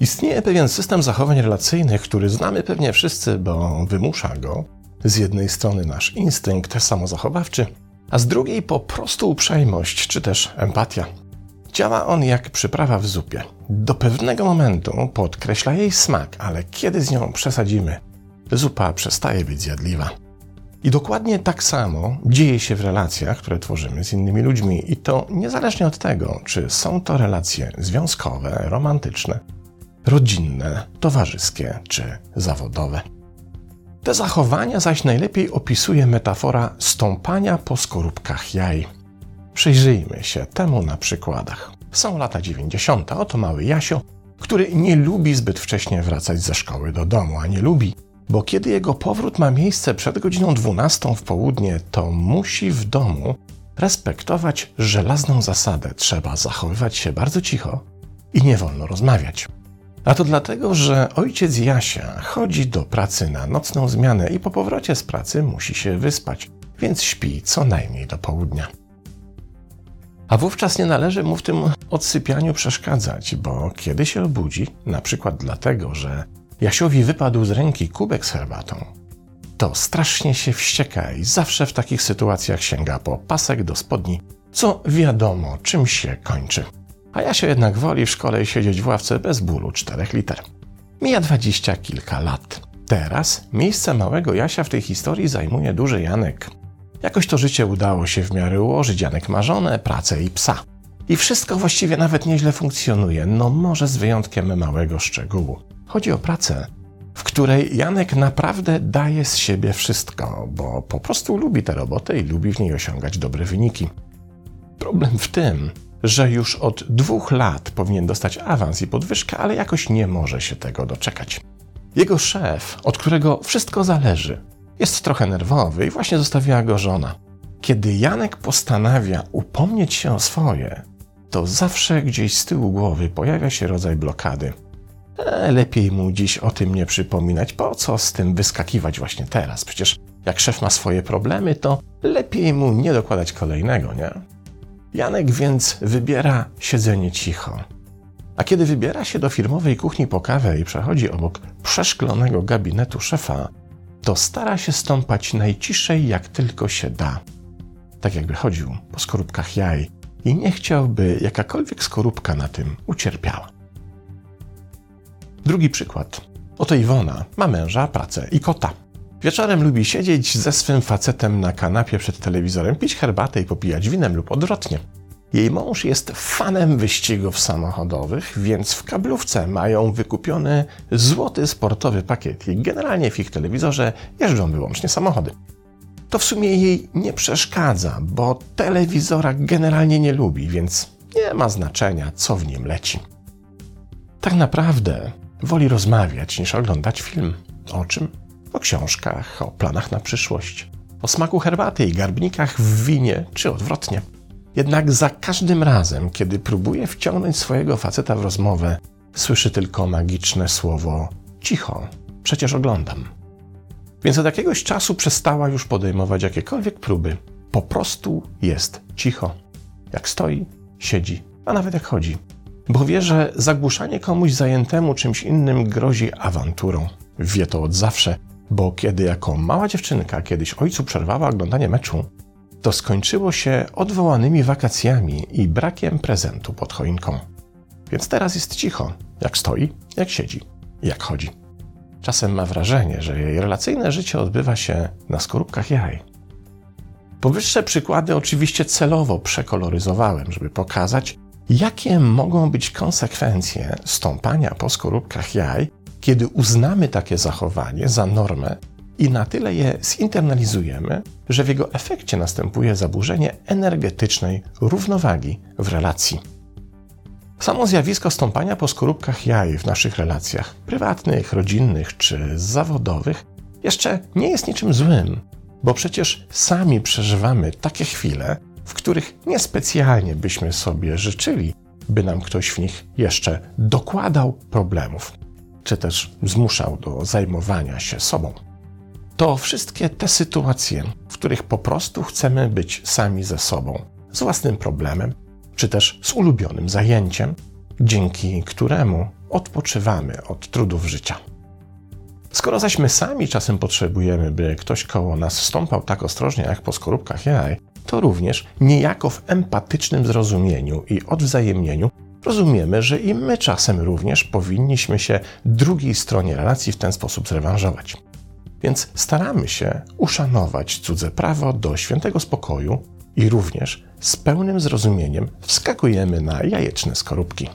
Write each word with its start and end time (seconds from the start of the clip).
Istnieje 0.00 0.42
pewien 0.42 0.68
system 0.68 1.02
zachowań 1.02 1.42
relacyjnych, 1.42 2.02
który 2.02 2.28
znamy 2.28 2.62
pewnie 2.62 2.92
wszyscy, 2.92 3.38
bo 3.38 3.86
wymusza 3.86 4.36
go 4.36 4.64
z 5.04 5.16
jednej 5.16 5.48
strony 5.48 5.84
nasz 5.84 6.12
instynkt 6.12 6.82
samozachowawczy, 6.82 7.66
a 8.10 8.18
z 8.18 8.26
drugiej 8.26 8.62
po 8.62 8.80
prostu 8.80 9.30
uprzejmość 9.30 10.06
czy 10.06 10.20
też 10.20 10.52
empatia. 10.56 11.06
Działa 11.72 12.06
on 12.06 12.24
jak 12.24 12.50
przyprawa 12.50 12.98
w 12.98 13.06
zupie. 13.06 13.42
Do 13.68 13.94
pewnego 13.94 14.44
momentu 14.44 15.08
podkreśla 15.14 15.72
jej 15.72 15.90
smak, 15.90 16.36
ale 16.38 16.64
kiedy 16.64 17.00
z 17.00 17.10
nią 17.10 17.32
przesadzimy, 17.32 18.00
zupa 18.52 18.92
przestaje 18.92 19.44
być 19.44 19.60
zjadliwa. 19.60 20.10
I 20.84 20.90
dokładnie 20.90 21.38
tak 21.38 21.62
samo 21.62 22.16
dzieje 22.26 22.60
się 22.60 22.76
w 22.76 22.80
relacjach, 22.80 23.38
które 23.38 23.58
tworzymy 23.58 24.04
z 24.04 24.12
innymi 24.12 24.42
ludźmi, 24.42 24.92
i 24.92 24.96
to 24.96 25.26
niezależnie 25.30 25.86
od 25.86 25.98
tego, 25.98 26.40
czy 26.44 26.70
są 26.70 27.00
to 27.00 27.16
relacje 27.16 27.72
związkowe, 27.78 28.64
romantyczne, 28.64 29.38
rodzinne, 30.06 30.86
towarzyskie 31.00 31.78
czy 31.88 32.18
zawodowe. 32.36 33.00
Te 34.02 34.14
zachowania 34.14 34.80
zaś 34.80 35.04
najlepiej 35.04 35.50
opisuje 35.50 36.06
metafora 36.06 36.74
stąpania 36.78 37.58
po 37.58 37.76
skorupkach 37.76 38.54
jaj. 38.54 38.86
Przyjrzyjmy 39.54 40.18
się 40.22 40.46
temu 40.46 40.82
na 40.82 40.96
przykładach. 40.96 41.72
Są 41.92 42.18
lata 42.18 42.40
90. 42.40 43.12
Oto 43.12 43.38
mały 43.38 43.64
Jasio, 43.64 44.00
który 44.40 44.74
nie 44.74 44.96
lubi 44.96 45.34
zbyt 45.34 45.58
wcześnie 45.58 46.02
wracać 46.02 46.40
ze 46.40 46.54
szkoły 46.54 46.92
do 46.92 47.06
domu, 47.06 47.38
a 47.38 47.46
nie 47.46 47.60
lubi, 47.60 47.94
bo 48.28 48.42
kiedy 48.42 48.70
jego 48.70 48.94
powrót 48.94 49.38
ma 49.38 49.50
miejsce 49.50 49.94
przed 49.94 50.18
godziną 50.18 50.54
12 50.54 51.14
w 51.14 51.22
południe, 51.22 51.80
to 51.90 52.10
musi 52.10 52.70
w 52.70 52.84
domu 52.84 53.34
respektować 53.78 54.72
żelazną 54.78 55.42
zasadę: 55.42 55.94
trzeba 55.96 56.36
zachowywać 56.36 56.96
się 56.96 57.12
bardzo 57.12 57.40
cicho 57.40 57.80
i 58.34 58.42
nie 58.42 58.56
wolno 58.56 58.86
rozmawiać. 58.86 59.48
A 60.04 60.14
to 60.14 60.24
dlatego, 60.24 60.74
że 60.74 61.08
ojciec 61.14 61.58
Jasia 61.58 62.20
chodzi 62.20 62.66
do 62.66 62.82
pracy 62.82 63.30
na 63.30 63.46
nocną 63.46 63.88
zmianę 63.88 64.28
i 64.28 64.40
po 64.40 64.50
powrocie 64.50 64.94
z 64.94 65.02
pracy 65.02 65.42
musi 65.42 65.74
się 65.74 65.98
wyspać, 65.98 66.50
więc 66.78 67.02
śpi 67.02 67.42
co 67.42 67.64
najmniej 67.64 68.06
do 68.06 68.18
południa. 68.18 68.68
A 70.28 70.38
wówczas 70.38 70.78
nie 70.78 70.86
należy 70.86 71.22
mu 71.22 71.36
w 71.36 71.42
tym 71.42 71.56
odsypianiu 71.90 72.54
przeszkadzać, 72.54 73.36
bo 73.36 73.70
kiedy 73.76 74.06
się 74.06 74.24
obudzi, 74.24 74.66
na 74.86 75.00
przykład 75.00 75.36
dlatego, 75.36 75.94
że 75.94 76.24
Jasiowi 76.62 77.04
wypadł 77.04 77.44
z 77.44 77.50
ręki 77.50 77.88
kubek 77.88 78.26
z 78.26 78.30
herbatą, 78.30 78.84
to 79.58 79.74
strasznie 79.74 80.34
się 80.34 80.52
wścieka 80.52 81.12
i 81.12 81.24
zawsze 81.24 81.66
w 81.66 81.72
takich 81.72 82.02
sytuacjach 82.02 82.62
sięga 82.62 82.98
po 82.98 83.18
pasek 83.18 83.64
do 83.64 83.76
spodni, 83.76 84.20
co 84.52 84.82
wiadomo 84.86 85.58
czym 85.62 85.86
się 85.86 86.16
kończy. 86.22 86.64
A 87.12 87.22
Jasio 87.22 87.46
jednak 87.46 87.78
woli 87.78 88.06
w 88.06 88.10
szkole 88.10 88.46
siedzieć 88.46 88.82
w 88.82 88.86
ławce 88.86 89.18
bez 89.18 89.40
bólu 89.40 89.72
czterech 89.72 90.12
liter. 90.12 90.42
Mija 91.00 91.20
dwadzieścia 91.20 91.76
kilka 91.76 92.20
lat. 92.20 92.60
Teraz 92.88 93.44
miejsce 93.52 93.94
małego 93.94 94.34
Jasia 94.34 94.64
w 94.64 94.68
tej 94.68 94.82
historii 94.82 95.28
zajmuje 95.28 95.72
duży 95.72 96.02
Janek. 96.02 96.50
Jakoś 97.02 97.26
to 97.26 97.38
życie 97.38 97.66
udało 97.66 98.06
się 98.06 98.22
w 98.22 98.34
miarę 98.34 98.62
ułożyć. 98.62 99.00
Janek 99.00 99.28
ma 99.28 99.42
żonę, 99.42 99.78
pracę 99.78 100.22
i 100.22 100.30
psa. 100.30 100.62
I 101.08 101.16
wszystko 101.16 101.56
właściwie 101.56 101.96
nawet 101.96 102.26
nieźle 102.26 102.52
funkcjonuje, 102.52 103.26
no 103.26 103.50
może 103.50 103.88
z 103.88 103.96
wyjątkiem 103.96 104.58
małego 104.58 104.98
szczegółu. 104.98 105.72
Chodzi 105.92 106.12
o 106.12 106.18
pracę, 106.18 106.66
w 107.14 107.22
której 107.22 107.76
Janek 107.76 108.16
naprawdę 108.16 108.80
daje 108.80 109.24
z 109.24 109.36
siebie 109.36 109.72
wszystko, 109.72 110.48
bo 110.50 110.82
po 110.82 111.00
prostu 111.00 111.36
lubi 111.36 111.62
tę 111.62 111.74
robotę 111.74 112.18
i 112.18 112.22
lubi 112.22 112.52
w 112.52 112.60
niej 112.60 112.74
osiągać 112.74 113.18
dobre 113.18 113.44
wyniki. 113.44 113.88
Problem 114.78 115.18
w 115.18 115.28
tym, 115.28 115.70
że 116.02 116.30
już 116.30 116.56
od 116.56 116.84
dwóch 116.88 117.30
lat 117.30 117.70
powinien 117.70 118.06
dostać 118.06 118.38
awans 118.38 118.82
i 118.82 118.86
podwyżkę, 118.86 119.38
ale 119.38 119.54
jakoś 119.54 119.88
nie 119.88 120.06
może 120.06 120.40
się 120.40 120.56
tego 120.56 120.86
doczekać. 120.86 121.40
Jego 121.96 122.18
szef, 122.18 122.78
od 122.84 122.98
którego 122.98 123.40
wszystko 123.42 123.84
zależy, 123.84 124.40
jest 124.78 125.04
trochę 125.04 125.26
nerwowy 125.26 125.86
i 125.86 125.90
właśnie 125.90 126.18
zostawiła 126.18 126.62
go 126.62 126.78
żona. 126.78 127.14
Kiedy 127.60 127.94
Janek 127.94 128.36
postanawia 128.36 129.22
upomnieć 129.32 129.94
się 129.94 130.14
o 130.14 130.20
swoje, 130.20 130.82
to 131.30 131.46
zawsze 131.46 132.02
gdzieś 132.02 132.38
z 132.38 132.44
tyłu 132.44 132.70
głowy 132.70 133.08
pojawia 133.08 133.50
się 133.50 133.66
rodzaj 133.66 133.96
blokady. 133.96 134.52
E, 135.18 135.52
lepiej 135.52 135.92
mu 135.92 136.12
dziś 136.12 136.38
o 136.38 136.50
tym 136.50 136.74
nie 136.74 136.86
przypominać, 136.86 137.52
po 137.52 137.74
co 137.74 137.98
z 137.98 138.12
tym 138.12 138.34
wyskakiwać 138.34 138.98
właśnie 138.98 139.26
teraz? 139.26 139.64
Przecież 139.64 139.96
jak 140.26 140.40
szef 140.40 140.62
ma 140.62 140.70
swoje 140.70 141.02
problemy, 141.02 141.54
to 141.54 141.82
lepiej 142.02 142.52
mu 142.52 142.72
nie 142.72 142.92
dokładać 142.92 143.32
kolejnego, 143.32 143.94
nie? 143.94 144.10
Janek 144.94 145.30
więc 145.30 145.76
wybiera 145.82 146.44
siedzenie 146.58 147.12
cicho. 147.12 147.58
A 148.36 148.44
kiedy 148.44 148.66
wybiera 148.66 149.04
się 149.04 149.18
do 149.18 149.28
firmowej 149.28 149.76
kuchni 149.76 150.06
po 150.06 150.20
kawę 150.20 150.58
i 150.58 150.64
przechodzi 150.64 151.10
obok 151.10 151.40
przeszklonego 151.62 152.42
gabinetu 152.42 153.00
szefa, 153.00 153.48
to 154.02 154.16
stara 154.16 154.58
się 154.58 154.72
stąpać 154.72 155.34
najciszej 155.34 156.08
jak 156.08 156.28
tylko 156.28 156.68
się 156.68 156.90
da. 156.90 157.20
Tak 158.00 158.14
jakby 158.14 158.34
chodził 158.34 158.76
po 158.92 158.98
skorupkach 158.98 159.56
jaj 159.56 159.90
i 160.24 160.34
nie 160.34 160.50
chciałby 160.50 161.18
jakakolwiek 161.20 161.84
skorupka 161.84 162.34
na 162.34 162.48
tym 162.48 162.76
ucierpiała. 162.86 163.48
Drugi 165.52 165.70
przykład. 165.70 166.20
Oto 166.58 166.74
Iwona 166.74 167.24
ma 167.36 167.46
męża, 167.46 167.86
pracę 167.86 168.28
i 168.30 168.40
kota. 168.40 168.72
Wieczorem 169.22 169.62
lubi 169.62 169.84
siedzieć 169.84 170.38
ze 170.38 170.52
swym 170.52 170.82
facetem 170.82 171.40
na 171.40 171.52
kanapie 171.52 171.98
przed 171.98 172.18
telewizorem, 172.18 172.76
pić 172.76 172.96
herbatę 172.96 173.40
i 173.40 173.44
popijać 173.44 173.88
winem 173.88 174.16
lub 174.16 174.32
odwrotnie. 174.32 174.78
Jej 175.32 175.50
mąż 175.50 175.84
jest 175.84 176.12
fanem 176.14 176.78
wyścigów 176.78 177.38
samochodowych, 177.38 178.32
więc 178.36 178.72
w 178.72 178.84
kablówce 178.84 179.46
mają 179.46 179.92
wykupiony 179.92 180.64
złoty 180.90 181.46
sportowy 181.46 182.02
pakiet 182.02 182.48
i 182.48 182.56
generalnie 182.56 183.10
w 183.10 183.18
ich 183.18 183.30
telewizorze 183.30 183.92
jeżdżą 184.20 184.52
wyłącznie 184.52 184.88
samochody. 184.88 185.30
To 186.10 186.18
w 186.18 186.24
sumie 186.24 186.56
jej 186.56 186.88
nie 186.94 187.12
przeszkadza, 187.12 187.98
bo 188.02 188.38
telewizora 188.56 189.34
generalnie 189.34 190.00
nie 190.00 190.12
lubi, 190.12 190.48
więc 190.48 190.90
nie 191.16 191.34
ma 191.34 191.48
znaczenia, 191.48 192.12
co 192.14 192.36
w 192.36 192.46
nim 192.46 192.64
leci. 192.64 192.98
Tak 194.20 194.34
naprawdę 194.34 195.12
woli 195.42 195.68
rozmawiać 195.68 196.38
niż 196.38 196.54
oglądać 196.54 197.00
film. 197.00 197.34
O 197.72 197.84
czym? 197.84 198.08
o 198.52 198.58
książkach, 198.58 199.42
o 199.42 199.50
planach 199.50 199.92
na 199.92 200.00
przyszłość, 200.00 200.70
o 201.02 201.08
smaku 201.08 201.38
herbaty 201.38 201.86
i 201.86 201.92
garbnikach 201.92 202.60
w 202.60 202.84
winie, 202.84 203.24
czy 203.34 203.52
odwrotnie. 203.52 204.02
Jednak 204.56 204.92
za 204.92 205.10
każdym 205.10 205.62
razem, 205.62 206.10
kiedy 206.10 206.38
próbuje 206.38 206.86
wciągnąć 206.86 207.36
swojego 207.36 207.76
faceta 207.76 208.16
w 208.16 208.22
rozmowę, 208.22 208.78
słyszy 209.14 209.50
tylko 209.50 209.86
magiczne 209.86 210.48
słowo 210.48 211.08
cicho, 211.40 211.86
przecież 212.22 212.54
oglądam. 212.54 213.04
Więc 214.04 214.18
od 214.18 214.24
jakiegoś 214.24 214.64
czasu 214.64 214.94
przestała 214.94 215.48
już 215.48 215.64
podejmować 215.64 216.22
jakiekolwiek 216.22 216.80
próby. 216.80 217.16
Po 217.50 217.62
prostu 217.62 218.22
jest 218.42 218.80
cicho. 218.96 219.34
Jak 219.92 220.08
stoi, 220.08 220.46
siedzi, 220.78 221.22
a 221.46 221.52
nawet 221.52 221.74
jak 221.74 221.84
chodzi. 221.84 222.16
Bo 222.68 222.84
wie, 222.84 223.02
że 223.02 223.32
zagłuszanie 223.36 224.00
komuś 224.00 224.32
zajętemu 224.32 224.94
czymś 224.94 225.22
innym 225.22 225.64
grozi 225.64 226.12
awanturą. 226.12 226.88
Wie 227.18 227.46
to 227.46 227.62
od 227.62 227.74
zawsze 227.74 228.18
bo 228.52 228.72
kiedy 228.72 229.02
jako 229.02 229.36
mała 229.36 229.68
dziewczynka 229.68 230.22
kiedyś 230.22 230.54
ojcu 230.54 230.84
przerwała 230.84 231.28
oglądanie 231.28 231.68
meczu, 231.68 232.04
to 232.62 232.72
skończyło 232.72 233.32
się 233.32 233.66
odwołanymi 233.72 234.42
wakacjami 234.42 235.26
i 235.30 235.48
brakiem 235.48 235.98
prezentu 235.98 236.52
pod 236.52 236.72
choinką. 236.72 237.18
Więc 237.90 238.08
teraz 238.08 238.34
jest 238.34 238.54
cicho, 238.54 238.92
jak 239.20 239.38
stoi, 239.38 239.72
jak 239.96 240.10
siedzi, 240.10 240.40
jak 240.82 241.02
chodzi. 241.02 241.30
Czasem 242.00 242.32
ma 242.32 242.46
wrażenie, 242.46 243.02
że 243.02 243.20
jej 243.20 243.40
relacyjne 243.40 243.92
życie 243.92 244.18
odbywa 244.18 244.56
się 244.56 244.88
na 245.08 245.20
skorupkach 245.20 245.70
jaj. 245.70 246.02
Powyższe 247.20 247.62
przykłady 247.62 248.16
oczywiście 248.16 248.64
celowo 248.64 249.18
przekoloryzowałem, 249.18 250.32
żeby 250.32 250.50
pokazać, 250.50 251.18
jakie 251.50 252.00
mogą 252.00 252.50
być 252.50 252.70
konsekwencje 252.70 253.76
stąpania 253.84 254.54
po 254.54 254.68
skorupkach 254.68 255.34
jaj 255.34 255.70
kiedy 256.02 256.28
uznamy 256.28 256.88
takie 256.88 257.18
zachowanie 257.18 257.88
za 257.88 258.06
normę 258.06 258.56
i 258.98 259.10
na 259.10 259.24
tyle 259.24 259.54
je 259.54 259.78
zinternalizujemy, 259.82 261.02
że 261.28 261.44
w 261.44 261.48
jego 261.48 261.72
efekcie 261.72 262.16
następuje 262.16 262.76
zaburzenie 262.76 263.36
energetycznej 263.46 264.42
równowagi 264.60 265.40
w 265.58 265.68
relacji. 265.68 266.20
Samo 267.38 267.66
zjawisko 267.66 268.10
stąpania 268.10 268.56
po 268.56 268.68
skorupkach 268.68 269.26
jaj 269.26 269.58
w 269.58 269.66
naszych 269.66 269.96
relacjach 269.96 270.54
prywatnych, 270.54 271.32
rodzinnych 271.32 271.96
czy 271.96 272.38
zawodowych 272.38 273.26
jeszcze 273.62 273.98
nie 274.14 274.30
jest 274.30 274.48
niczym 274.48 274.74
złym, 274.74 275.20
bo 275.62 275.74
przecież 275.74 276.26
sami 276.30 276.80
przeżywamy 276.80 277.50
takie 277.50 277.84
chwile, 277.84 278.36
w 278.64 278.74
których 278.74 279.14
niespecjalnie 279.26 280.16
byśmy 280.16 280.52
sobie 280.52 280.98
życzyli, 280.98 281.54
by 281.88 282.02
nam 282.02 282.20
ktoś 282.20 282.48
w 282.50 282.58
nich 282.58 282.86
jeszcze 282.96 283.40
dokładał 283.58 284.32
problemów 284.32 285.12
czy 285.64 285.76
też 285.76 286.16
zmuszał 286.22 286.76
do 286.76 287.04
zajmowania 287.04 287.80
się 287.80 288.00
sobą. 288.00 288.32
to 289.16 289.36
wszystkie 289.36 289.88
te 289.88 290.08
sytuacje, 290.08 290.84
w 291.08 291.14
których 291.14 291.42
po 291.42 291.58
prostu 291.58 292.02
chcemy 292.02 292.48
być 292.48 292.82
sami 292.84 293.24
ze 293.24 293.38
sobą, 293.38 293.82
z 294.12 294.22
własnym 294.22 294.56
problemem, 294.56 295.14
czy 295.56 295.68
też 295.68 296.00
z 296.02 296.12
ulubionym 296.12 296.68
zajęciem, 296.68 297.34
dzięki 297.80 298.42
któremu 298.42 299.06
odpoczywamy 299.30 300.24
od 300.28 300.50
trudów 300.50 300.86
życia. 300.86 301.18
Skoro 302.32 302.60
zaś 302.60 302.78
my 302.78 302.88
sami 302.88 303.28
czasem 303.28 303.58
potrzebujemy, 303.58 304.30
by 304.30 304.56
ktoś 304.56 304.84
koło 304.84 305.16
nas 305.16 305.38
stąpał 305.38 305.82
tak 305.82 306.02
ostrożnie 306.02 306.44
jak 306.44 306.62
po 306.62 306.72
skorupkach 306.72 307.26
jaj, 307.26 307.56
to 307.86 308.00
również 308.00 308.46
niejako 308.60 309.10
w 309.10 309.22
empatycznym 309.26 310.06
zrozumieniu 310.06 310.84
i 310.90 311.02
odwzajemnieniu 311.06 311.90
rozumiemy, 312.24 312.82
że 312.82 312.98
i 312.98 313.14
my 313.14 313.38
czasem 313.38 313.80
również 313.80 314.24
powinniśmy 314.24 314.98
się 314.98 315.20
drugiej 315.44 315.94
stronie 315.94 316.36
relacji 316.36 316.72
w 316.72 316.76
ten 316.76 316.92
sposób 316.92 317.28
zrewanżować. 317.28 317.96
Więc 318.62 318.88
staramy 318.94 319.48
się 319.48 319.80
uszanować 319.96 320.78
cudze 320.78 321.10
prawo 321.10 321.52
do 321.52 321.76
świętego 321.76 322.20
spokoju 322.20 322.82
i 323.16 323.28
również 323.28 323.84
z 324.00 324.16
pełnym 324.16 324.60
zrozumieniem 324.60 325.28
wskakujemy 325.40 326.20
na 326.20 326.42
jajeczne 326.42 326.94
skorupki. 326.94 327.48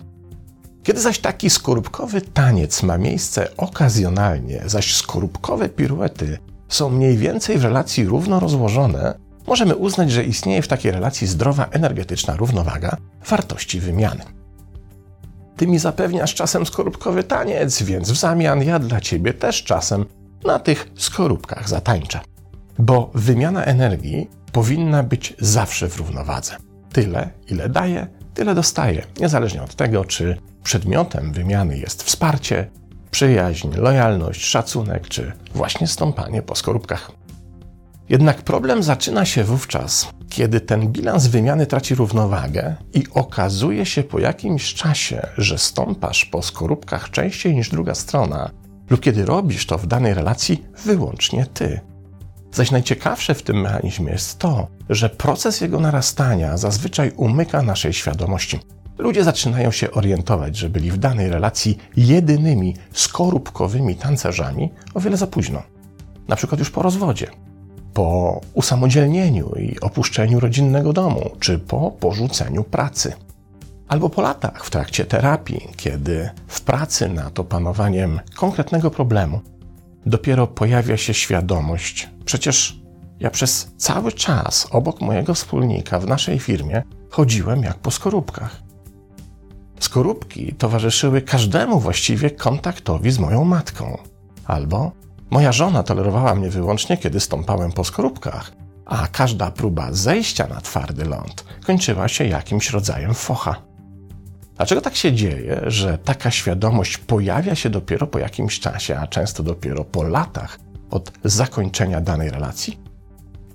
Kiedy 0.83 1.01
zaś 1.01 1.19
taki 1.19 1.49
skorupkowy 1.49 2.21
taniec 2.21 2.83
ma 2.83 2.97
miejsce 2.97 3.57
okazjonalnie, 3.57 4.63
zaś 4.65 4.95
skorupkowe 4.95 5.69
piruety 5.69 6.37
są 6.69 6.89
mniej 6.89 7.17
więcej 7.17 7.57
w 7.57 7.63
relacji 7.63 8.05
równo 8.05 8.39
rozłożone, 8.39 9.19
możemy 9.47 9.75
uznać, 9.75 10.11
że 10.11 10.23
istnieje 10.23 10.61
w 10.61 10.67
takiej 10.67 10.91
relacji 10.91 11.27
zdrowa 11.27 11.67
energetyczna 11.71 12.35
równowaga 12.35 12.97
wartości 13.29 13.79
wymiany. 13.79 14.23
Ty 15.57 15.67
mi 15.67 15.79
zapewniasz 15.79 16.35
czasem 16.35 16.65
skorupkowy 16.65 17.23
taniec, 17.23 17.83
więc 17.83 18.11
w 18.11 18.17
zamian 18.17 18.63
ja 18.63 18.79
dla 18.79 19.01
ciebie 19.01 19.33
też 19.33 19.63
czasem 19.63 20.05
na 20.45 20.59
tych 20.59 20.91
skorupkach 20.95 21.69
zatańczę. 21.69 22.19
Bo 22.79 23.11
wymiana 23.13 23.63
energii 23.63 24.29
powinna 24.51 25.03
być 25.03 25.35
zawsze 25.39 25.89
w 25.89 25.97
równowadze. 25.97 26.55
Tyle, 26.93 27.29
ile 27.49 27.69
daje, 27.69 28.07
tyle 28.33 28.55
dostaje, 28.55 29.03
niezależnie 29.19 29.63
od 29.63 29.75
tego, 29.75 30.05
czy 30.05 30.37
przedmiotem 30.63 31.33
wymiany 31.33 31.77
jest 31.77 32.03
wsparcie, 32.03 32.69
przyjaźń, 33.11 33.69
lojalność, 33.75 34.45
szacunek, 34.45 35.07
czy 35.07 35.31
właśnie 35.53 35.87
stąpanie 35.87 36.41
po 36.41 36.55
skorupkach. 36.55 37.11
Jednak 38.09 38.41
problem 38.41 38.83
zaczyna 38.83 39.25
się 39.25 39.43
wówczas, 39.43 40.09
kiedy 40.29 40.61
ten 40.61 40.87
bilans 40.87 41.27
wymiany 41.27 41.65
traci 41.65 41.95
równowagę 41.95 42.75
i 42.93 43.03
okazuje 43.13 43.85
się 43.85 44.03
po 44.03 44.19
jakimś 44.19 44.73
czasie, 44.73 45.27
że 45.37 45.57
stąpasz 45.57 46.25
po 46.25 46.41
skorupkach 46.41 47.11
częściej 47.11 47.55
niż 47.55 47.69
druga 47.69 47.95
strona, 47.95 48.49
lub 48.89 49.01
kiedy 49.01 49.25
robisz 49.25 49.65
to 49.65 49.77
w 49.77 49.87
danej 49.87 50.13
relacji 50.13 50.63
wyłącznie 50.85 51.45
ty. 51.45 51.79
Zaś 52.51 52.71
najciekawsze 52.71 53.35
w 53.35 53.43
tym 53.43 53.61
mechanizmie 53.61 54.11
jest 54.11 54.39
to, 54.39 54.67
że 54.89 55.09
proces 55.09 55.61
jego 55.61 55.79
narastania 55.79 56.57
zazwyczaj 56.57 57.11
umyka 57.15 57.61
naszej 57.61 57.93
świadomości. 57.93 58.59
Ludzie 58.97 59.23
zaczynają 59.23 59.71
się 59.71 59.91
orientować, 59.91 60.57
że 60.57 60.69
byli 60.69 60.91
w 60.91 60.97
danej 60.97 61.29
relacji 61.29 61.77
jedynymi 61.97 62.75
skorupkowymi 62.93 63.95
tancerzami 63.95 64.71
o 64.93 64.99
wiele 64.99 65.17
za 65.17 65.27
późno. 65.27 65.63
Na 66.27 66.35
przykład 66.35 66.59
już 66.59 66.71
po 66.71 66.81
rozwodzie, 66.81 67.27
po 67.97 68.41
usamodzielnieniu 68.53 69.49
i 69.59 69.79
opuszczeniu 69.79 70.39
rodzinnego 70.39 70.93
domu, 70.93 71.31
czy 71.39 71.59
po 71.59 71.91
porzuceniu 71.91 72.63
pracy. 72.63 73.13
Albo 73.87 74.09
po 74.09 74.21
latach 74.21 74.65
w 74.65 74.69
trakcie 74.69 75.05
terapii, 75.05 75.67
kiedy 75.77 76.29
w 76.47 76.61
pracy 76.61 77.09
nad 77.09 77.39
opanowaniem 77.39 78.19
konkretnego 78.35 78.91
problemu 78.91 79.39
dopiero 80.05 80.47
pojawia 80.47 80.97
się 80.97 81.13
świadomość, 81.13 82.09
przecież 82.25 82.79
ja 83.19 83.29
przez 83.29 83.71
cały 83.77 84.11
czas 84.11 84.67
obok 84.71 85.01
mojego 85.01 85.33
wspólnika 85.33 85.99
w 85.99 86.07
naszej 86.07 86.39
firmie 86.39 86.83
chodziłem 87.09 87.63
jak 87.63 87.77
po 87.77 87.91
skorupkach. 87.91 88.61
Skorupki 89.79 90.53
towarzyszyły 90.53 91.21
każdemu 91.21 91.79
właściwie 91.79 92.31
kontaktowi 92.31 93.11
z 93.11 93.19
moją 93.19 93.43
matką. 93.43 93.97
Albo 94.45 94.91
moja 95.29 95.51
żona 95.51 95.83
tolerowała 95.83 96.35
mnie 96.35 96.49
wyłącznie, 96.49 96.97
kiedy 96.97 97.19
stąpałem 97.19 97.71
po 97.71 97.83
skorupkach, 97.83 98.51
a 98.85 99.07
każda 99.07 99.51
próba 99.51 99.87
zejścia 99.91 100.47
na 100.47 100.61
twardy 100.61 101.05
ląd 101.05 101.45
kończyła 101.65 102.07
się 102.07 102.25
jakimś 102.25 102.69
rodzajem 102.69 103.13
focha. 103.13 103.55
Dlaczego 104.55 104.81
tak 104.81 104.95
się 104.95 105.13
dzieje, 105.13 105.61
że 105.67 105.97
taka 105.97 106.31
świadomość 106.31 106.97
pojawia 106.97 107.55
się 107.55 107.69
dopiero 107.69 108.07
po 108.07 108.19
jakimś 108.19 108.59
czasie, 108.59 108.99
a 108.99 109.07
często 109.07 109.43
dopiero 109.43 109.83
po 109.83 110.03
latach 110.03 110.59
od 110.91 111.11
zakończenia 111.23 112.01
danej 112.01 112.29
relacji? 112.29 112.79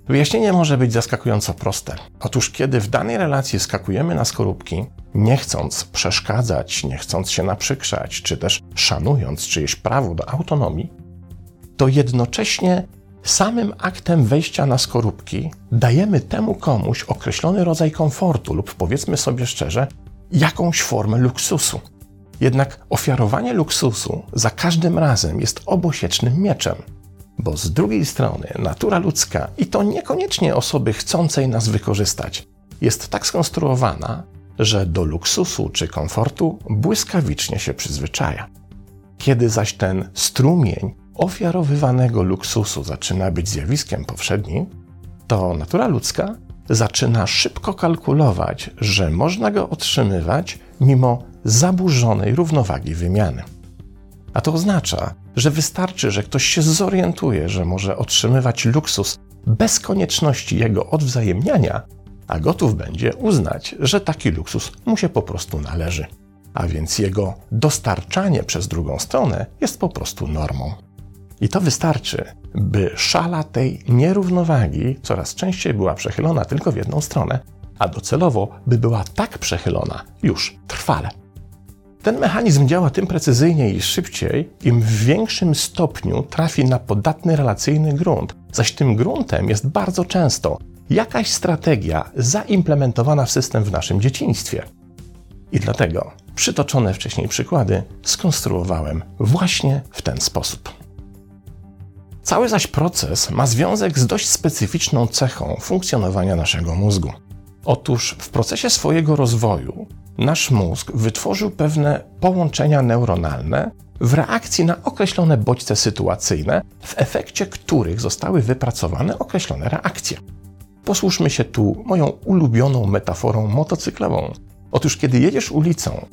Wyjaśnienie 0.08 0.52
może 0.52 0.78
być 0.78 0.92
zaskakująco 0.92 1.54
proste. 1.54 1.94
Otóż, 2.20 2.50
kiedy 2.50 2.80
w 2.80 2.88
danej 2.88 3.19
relacji 3.19 3.60
skakujemy 3.60 4.14
na 4.14 4.24
skorupki, 4.24 4.84
nie 5.14 5.36
chcąc 5.36 5.84
przeszkadzać, 5.84 6.84
nie 6.84 6.98
chcąc 6.98 7.30
się 7.30 7.42
naprzykrzać, 7.42 8.22
czy 8.22 8.36
też 8.36 8.60
szanując 8.74 9.46
czyjeś 9.46 9.76
prawo 9.76 10.14
do 10.14 10.30
autonomii, 10.30 10.92
to 11.76 11.88
jednocześnie 11.88 12.86
samym 13.22 13.72
aktem 13.78 14.24
wejścia 14.24 14.66
na 14.66 14.78
skorupki 14.78 15.50
dajemy 15.72 16.20
temu 16.20 16.54
komuś 16.54 17.02
określony 17.02 17.64
rodzaj 17.64 17.90
komfortu 17.90 18.54
lub 18.54 18.74
powiedzmy 18.74 19.16
sobie 19.16 19.46
szczerze, 19.46 19.86
jakąś 20.32 20.82
formę 20.82 21.19
luksusu. 21.19 21.80
Jednak 22.40 22.80
ofiarowanie 22.90 23.52
luksusu 23.52 24.22
za 24.32 24.50
każdym 24.50 24.98
razem 24.98 25.40
jest 25.40 25.60
obosiecznym 25.66 26.42
mieczem, 26.42 26.74
bo 27.38 27.56
z 27.56 27.72
drugiej 27.72 28.06
strony 28.06 28.52
natura 28.58 28.98
ludzka, 28.98 29.48
i 29.58 29.66
to 29.66 29.82
niekoniecznie 29.82 30.56
osoby 30.56 30.92
chcącej 30.92 31.48
nas 31.48 31.69
wykorzystać, 31.69 32.48
jest 32.80 33.08
tak 33.08 33.26
skonstruowana, 33.26 34.22
że 34.58 34.86
do 34.86 35.04
luksusu 35.04 35.69
czy 35.69 35.88
komfortu 35.88 36.58
błyskawicznie 36.70 37.58
się 37.58 37.74
przyzwyczaja. 37.74 38.48
Kiedy 39.19 39.48
zaś 39.48 39.72
ten 39.72 40.08
strumień 40.14 40.94
ofiarowywanego 41.14 42.22
luksusu 42.22 42.84
zaczyna 42.84 43.30
być 43.30 43.48
zjawiskiem 43.48 44.04
powszednim, 44.04 44.66
to 45.26 45.54
natura 45.54 45.86
ludzka 45.86 46.34
zaczyna 46.70 47.26
szybko 47.26 47.74
kalkulować, 47.74 48.70
że 48.80 49.10
można 49.10 49.50
go 49.50 49.68
otrzymywać 49.68 50.58
mimo 50.80 51.22
zaburzonej 51.44 52.34
równowagi 52.34 52.94
wymiany. 52.94 53.42
A 54.34 54.40
to 54.40 54.52
oznacza, 54.52 55.14
że 55.36 55.50
wystarczy, 55.50 56.10
że 56.10 56.22
ktoś 56.22 56.44
się 56.44 56.62
zorientuje, 56.62 57.48
że 57.48 57.64
może 57.64 57.96
otrzymywać 57.96 58.64
luksus 58.64 59.18
bez 59.46 59.80
konieczności 59.80 60.58
jego 60.58 60.90
odwzajemniania, 60.90 61.82
a 62.28 62.40
gotów 62.40 62.76
będzie 62.76 63.14
uznać, 63.14 63.74
że 63.81 64.00
taki 64.00 64.31
luksus 64.31 64.72
mu 64.86 64.96
się 64.96 65.08
po 65.08 65.22
prostu 65.22 65.60
należy. 65.60 66.06
A 66.54 66.66
więc 66.66 66.98
jego 66.98 67.34
dostarczanie 67.52 68.42
przez 68.42 68.69
drugą 68.69 68.98
stronę 68.98 69.46
jest 69.60 69.81
po 69.81 69.88
prostu 69.88 70.28
normą. 70.28 70.72
I 71.43 71.49
to 71.49 71.61
wystarczy, 71.61 72.25
by 72.55 72.91
szala 72.96 73.43
tej 73.43 73.84
nierównowagi 73.89 74.96
coraz 75.03 75.34
częściej 75.34 75.75
była 75.75 75.94
przechylona 75.94 76.44
tylko 76.44 76.72
w 76.72 76.77
jedną 76.77 77.01
stronę, 77.01 77.39
a 77.79 77.89
docelowo 77.89 78.49
by 78.67 78.79
była 78.79 79.05
tak 79.15 79.39
przechylona 79.39 80.03
już 80.22 80.56
trwale. 80.67 81.08
Ten 82.03 82.19
mechanizm 82.19 82.69
działa 82.69 82.91
tym 82.91 83.06
precyzyjniej 83.06 83.77
i 83.77 83.82
szybciej, 83.82 84.51
im 84.65 84.81
w 84.81 85.05
większym 85.05 85.55
stopniu 85.55 86.22
trafi 86.22 86.65
na 86.65 86.79
podatny 86.79 87.37
relacyjny 87.37 87.93
grunt, 87.93 88.34
zaś 88.53 88.72
tym 88.72 88.96
gruntem 88.96 89.49
jest 89.49 89.69
bardzo 89.69 90.05
często 90.05 90.58
jakaś 90.91 91.31
strategia 91.31 92.11
zaimplementowana 92.17 93.25
w 93.25 93.31
system 93.31 93.65
w 93.65 93.72
naszym 93.72 94.01
dzieciństwie. 94.01 94.63
I 95.53 95.61
dlatego 95.61 96.13
przytoczone 96.34 96.94
wcześniej 96.94 97.29
przykłady 97.29 97.82
skonstruowałem 98.03 99.03
właśnie 99.19 99.81
w 99.91 100.03
ten 100.03 100.20
sposób. 100.20 100.81
Cały 102.22 102.48
zaś 102.48 102.67
proces 102.67 103.31
ma 103.31 103.46
związek 103.46 103.98
z 103.98 104.06
dość 104.06 104.29
specyficzną 104.29 105.06
cechą 105.06 105.56
funkcjonowania 105.60 106.36
naszego 106.36 106.74
mózgu. 106.74 107.12
Otóż 107.64 108.17
w 108.19 108.29
procesie 108.29 108.70
swojego 108.70 109.17
rozwoju 109.17 109.86
nasz 110.19 110.50
mózg 110.50 110.93
wytworzył 110.94 111.50
pewne 111.50 112.05
połączenia 112.20 112.82
neuronalne 112.82 113.70
w 114.00 114.14
reakcji 114.14 114.64
na 114.64 114.82
określone 114.82 115.36
bodźce 115.36 115.76
sytuacyjne, 115.76 116.62
w 116.81 116.94
efekcie 116.96 117.46
których 117.46 118.00
zostały 118.00 118.43
wypracowane 118.43 119.19
określone 119.19 119.69
reakcje. 119.69 120.19
Posłuszmy 120.84 121.31
się 121.31 121.44
tu 121.44 121.82
moją 121.86 122.06
ulubioną 122.06 122.86
metaforą 122.86 123.46
motocyklową. 123.46 124.32
Otóż, 124.72 124.96
kiedy 124.96 125.20
jedziesz 125.20 125.50
ulicą 125.50 126.06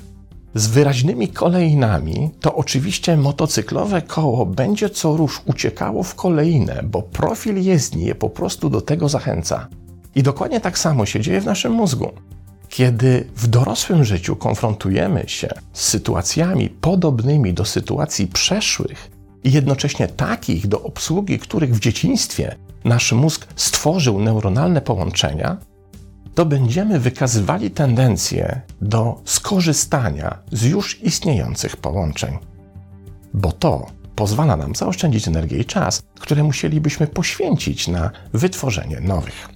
z 0.56 0.68
wyraźnymi 0.68 1.28
kolejnami, 1.28 2.30
to 2.40 2.56
oczywiście 2.56 3.18
motocyklowe 3.18 4.02
koło 4.02 4.46
będzie 4.46 4.90
co 4.90 5.18
rusz 5.18 5.42
uciekało 5.46 6.04
w 6.04 6.16
kolejne, 6.16 6.84
bo 6.84 7.02
profil 7.02 7.64
jezdni 7.64 8.06
je 8.06 8.16
po 8.16 8.30
prostu 8.30 8.70
do 8.70 8.82
tego 8.82 9.10
zachęca. 9.10 9.68
I 10.16 10.24
dokładnie 10.24 10.60
tak 10.60 10.80
samo 10.80 11.06
się 11.06 11.20
dzieje 11.20 11.42
w 11.42 11.46
naszym 11.46 11.72
mózgu. 11.72 12.12
Kiedy 12.70 13.28
w 13.36 13.48
dorosłym 13.48 14.04
życiu 14.04 14.36
konfrontujemy 14.36 15.24
się 15.28 15.50
z 15.74 15.82
sytuacjami 15.84 16.70
podobnymi 16.70 17.54
do 17.54 17.66
sytuacji 17.66 18.28
przeszłych, 18.28 19.20
i 19.44 19.52
jednocześnie 19.52 20.08
takich, 20.08 20.68
do 20.68 20.82
obsługi 20.82 21.40
których 21.40 21.76
w 21.76 21.80
dzieciństwie 21.80 22.56
nasz 22.84 23.12
mózg 23.12 23.48
stworzył 23.56 24.20
neuronalne 24.20 24.82
połączenia, 24.82 25.58
to 26.36 26.46
będziemy 26.46 27.00
wykazywali 27.00 27.72
tendencję 27.72 28.62
do 28.82 29.22
skorzystania 29.26 30.38
z 30.52 30.64
już 30.64 31.04
istniejących 31.04 31.78
połączeń. 31.78 32.38
Bo 33.34 33.52
to 33.52 33.88
pozwala 34.16 34.58
nam 34.58 34.76
zaoszczędzić 34.76 35.28
energię 35.28 35.58
i 35.58 35.66
czas, 35.66 36.02
które 36.20 36.44
musielibyśmy 36.44 37.08
poświęcić 37.08 37.88
na 37.88 38.12
wytworzenie 38.34 39.00
nowych. 39.00 39.50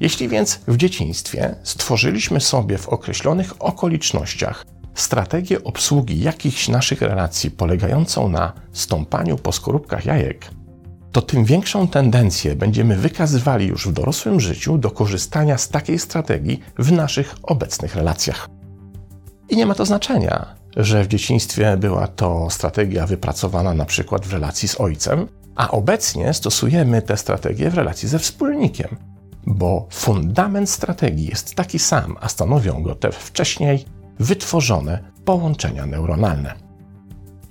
Jeśli 0.00 0.28
więc 0.28 0.60
w 0.68 0.76
dzieciństwie 0.76 1.54
stworzyliśmy 1.62 2.40
sobie 2.40 2.78
w 2.78 2.88
określonych 2.88 3.62
okolicznościach 3.62 4.64
strategię 4.94 5.64
obsługi 5.64 6.20
jakichś 6.20 6.68
naszych 6.68 7.02
relacji 7.02 7.50
polegającą 7.50 8.28
na 8.28 8.52
stąpaniu 8.72 9.36
po 9.36 9.52
skorupkach 9.52 10.04
jajek, 10.06 10.50
to 11.12 11.22
tym 11.22 11.44
większą 11.44 11.88
tendencję 11.88 12.56
będziemy 12.56 12.96
wykazywali 12.96 13.66
już 13.66 13.88
w 13.88 13.92
dorosłym 13.92 14.40
życiu 14.40 14.78
do 14.78 14.90
korzystania 14.90 15.58
z 15.58 15.68
takiej 15.68 15.98
strategii 15.98 16.60
w 16.78 16.92
naszych 16.92 17.34
obecnych 17.42 17.94
relacjach. 17.94 18.48
I 19.48 19.56
nie 19.56 19.66
ma 19.66 19.74
to 19.74 19.86
znaczenia, 19.86 20.54
że 20.76 21.04
w 21.04 21.08
dzieciństwie 21.08 21.76
była 21.76 22.06
to 22.06 22.50
strategia 22.50 23.06
wypracowana 23.06 23.74
na 23.74 23.84
przykład 23.84 24.26
w 24.26 24.32
relacji 24.32 24.68
z 24.68 24.80
ojcem, 24.80 25.28
a 25.56 25.70
obecnie 25.70 26.34
stosujemy 26.34 27.02
tę 27.02 27.16
strategię 27.16 27.70
w 27.70 27.74
relacji 27.74 28.08
ze 28.08 28.18
wspólnikiem, 28.18 28.96
bo 29.46 29.86
fundament 29.90 30.70
strategii 30.70 31.26
jest 31.26 31.54
taki 31.54 31.78
sam, 31.78 32.16
a 32.20 32.28
stanowią 32.28 32.82
go 32.82 32.94
te 32.94 33.12
wcześniej 33.12 33.84
wytworzone 34.18 34.98
połączenia 35.24 35.86
neuronalne. 35.86 36.61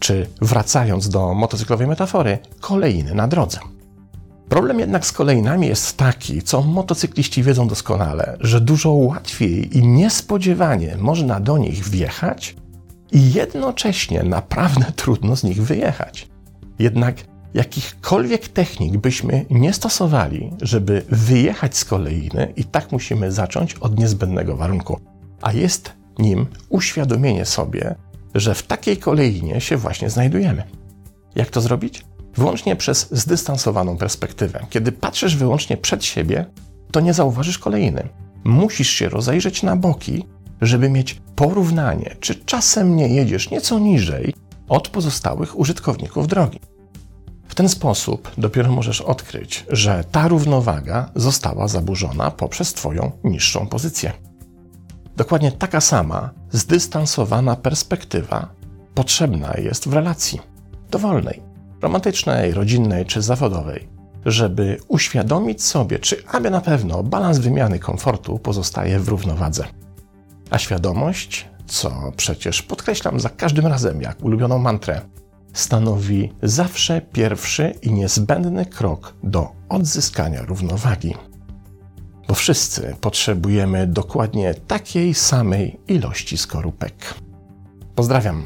Czy 0.01 0.27
wracając 0.41 1.09
do 1.09 1.33
motocyklowej 1.33 1.87
metafory, 1.87 2.39
kolejny 2.59 3.15
na 3.15 3.27
drodze. 3.27 3.59
Problem 4.49 4.79
jednak 4.79 5.05
z 5.05 5.11
kolejnami 5.11 5.67
jest 5.67 5.97
taki, 5.97 6.41
co 6.41 6.61
motocykliści 6.61 7.43
wiedzą 7.43 7.67
doskonale, 7.67 8.37
że 8.39 8.61
dużo 8.61 8.91
łatwiej 8.91 9.77
i 9.77 9.87
niespodziewanie 9.87 10.97
można 10.97 11.39
do 11.39 11.57
nich 11.57 11.83
wjechać 11.83 12.55
i 13.11 13.33
jednocześnie 13.33 14.23
naprawdę 14.23 14.85
trudno 15.01 15.35
z 15.35 15.43
nich 15.43 15.63
wyjechać. 15.63 16.27
Jednak 16.79 17.15
jakichkolwiek 17.53 18.47
technik 18.47 18.97
byśmy 18.97 19.45
nie 19.49 19.73
stosowali, 19.73 20.51
żeby 20.61 21.05
wyjechać 21.09 21.77
z 21.77 21.85
kolejny, 21.85 22.53
i 22.55 22.63
tak 22.63 22.91
musimy 22.91 23.31
zacząć 23.31 23.73
od 23.73 23.99
niezbędnego 23.99 24.57
warunku, 24.57 24.99
a 25.41 25.53
jest 25.53 25.93
nim 26.19 26.45
uświadomienie 26.69 27.45
sobie, 27.45 27.95
że 28.35 28.55
w 28.55 28.63
takiej 28.63 28.97
kolejnie 28.97 29.61
się 29.61 29.77
właśnie 29.77 30.09
znajdujemy. 30.09 30.63
Jak 31.35 31.49
to 31.49 31.61
zrobić? 31.61 32.05
Wyłącznie 32.35 32.75
przez 32.75 33.07
zdystansowaną 33.11 33.97
perspektywę. 33.97 34.65
Kiedy 34.69 34.91
patrzysz 34.91 35.35
wyłącznie 35.35 35.77
przed 35.77 36.05
siebie, 36.05 36.45
to 36.91 36.99
nie 36.99 37.13
zauważysz 37.13 37.59
kolejny. 37.59 38.09
Musisz 38.43 38.89
się 38.89 39.09
rozejrzeć 39.09 39.63
na 39.63 39.75
boki, 39.75 40.25
żeby 40.61 40.89
mieć 40.89 41.21
porównanie, 41.35 42.15
czy 42.19 42.35
czasem 42.35 42.95
nie 42.95 43.07
jedziesz 43.07 43.49
nieco 43.49 43.79
niżej 43.79 44.33
od 44.69 44.87
pozostałych 44.87 45.59
użytkowników 45.59 46.27
drogi. 46.27 46.59
W 47.47 47.55
ten 47.55 47.69
sposób 47.69 48.31
dopiero 48.37 48.71
możesz 48.71 49.01
odkryć, 49.01 49.65
że 49.69 50.03
ta 50.11 50.27
równowaga 50.27 51.11
została 51.15 51.67
zaburzona 51.67 52.31
poprzez 52.31 52.73
Twoją 52.73 53.11
niższą 53.23 53.67
pozycję. 53.67 54.13
Dokładnie 55.17 55.51
taka 55.51 55.81
sama, 55.81 56.29
zdystansowana 56.51 57.55
perspektywa 57.55 58.49
potrzebna 58.93 59.53
jest 59.57 59.87
w 59.89 59.93
relacji 59.93 60.41
dowolnej, 60.91 61.41
romantycznej, 61.81 62.53
rodzinnej 62.53 63.05
czy 63.05 63.21
zawodowej, 63.21 63.87
żeby 64.25 64.77
uświadomić 64.87 65.63
sobie, 65.63 65.99
czy 65.99 66.23
aby 66.27 66.49
na 66.49 66.61
pewno 66.61 67.03
balans 67.03 67.37
wymiany 67.37 67.79
komfortu 67.79 68.39
pozostaje 68.39 68.99
w 68.99 69.07
równowadze. 69.07 69.65
A 70.49 70.57
świadomość, 70.57 71.49
co 71.65 72.11
przecież 72.17 72.61
podkreślam 72.61 73.19
za 73.19 73.29
każdym 73.29 73.67
razem 73.67 74.01
jak 74.01 74.23
ulubioną 74.23 74.57
mantrę, 74.57 75.01
stanowi 75.53 76.33
zawsze 76.43 77.01
pierwszy 77.01 77.73
i 77.81 77.91
niezbędny 77.91 78.65
krok 78.65 79.13
do 79.23 79.51
odzyskania 79.69 80.41
równowagi 80.41 81.15
bo 82.27 82.33
wszyscy 82.33 82.95
potrzebujemy 83.01 83.87
dokładnie 83.87 84.53
takiej 84.53 85.13
samej 85.13 85.79
ilości 85.87 86.37
skorupek. 86.37 87.13
Pozdrawiam. 87.95 88.43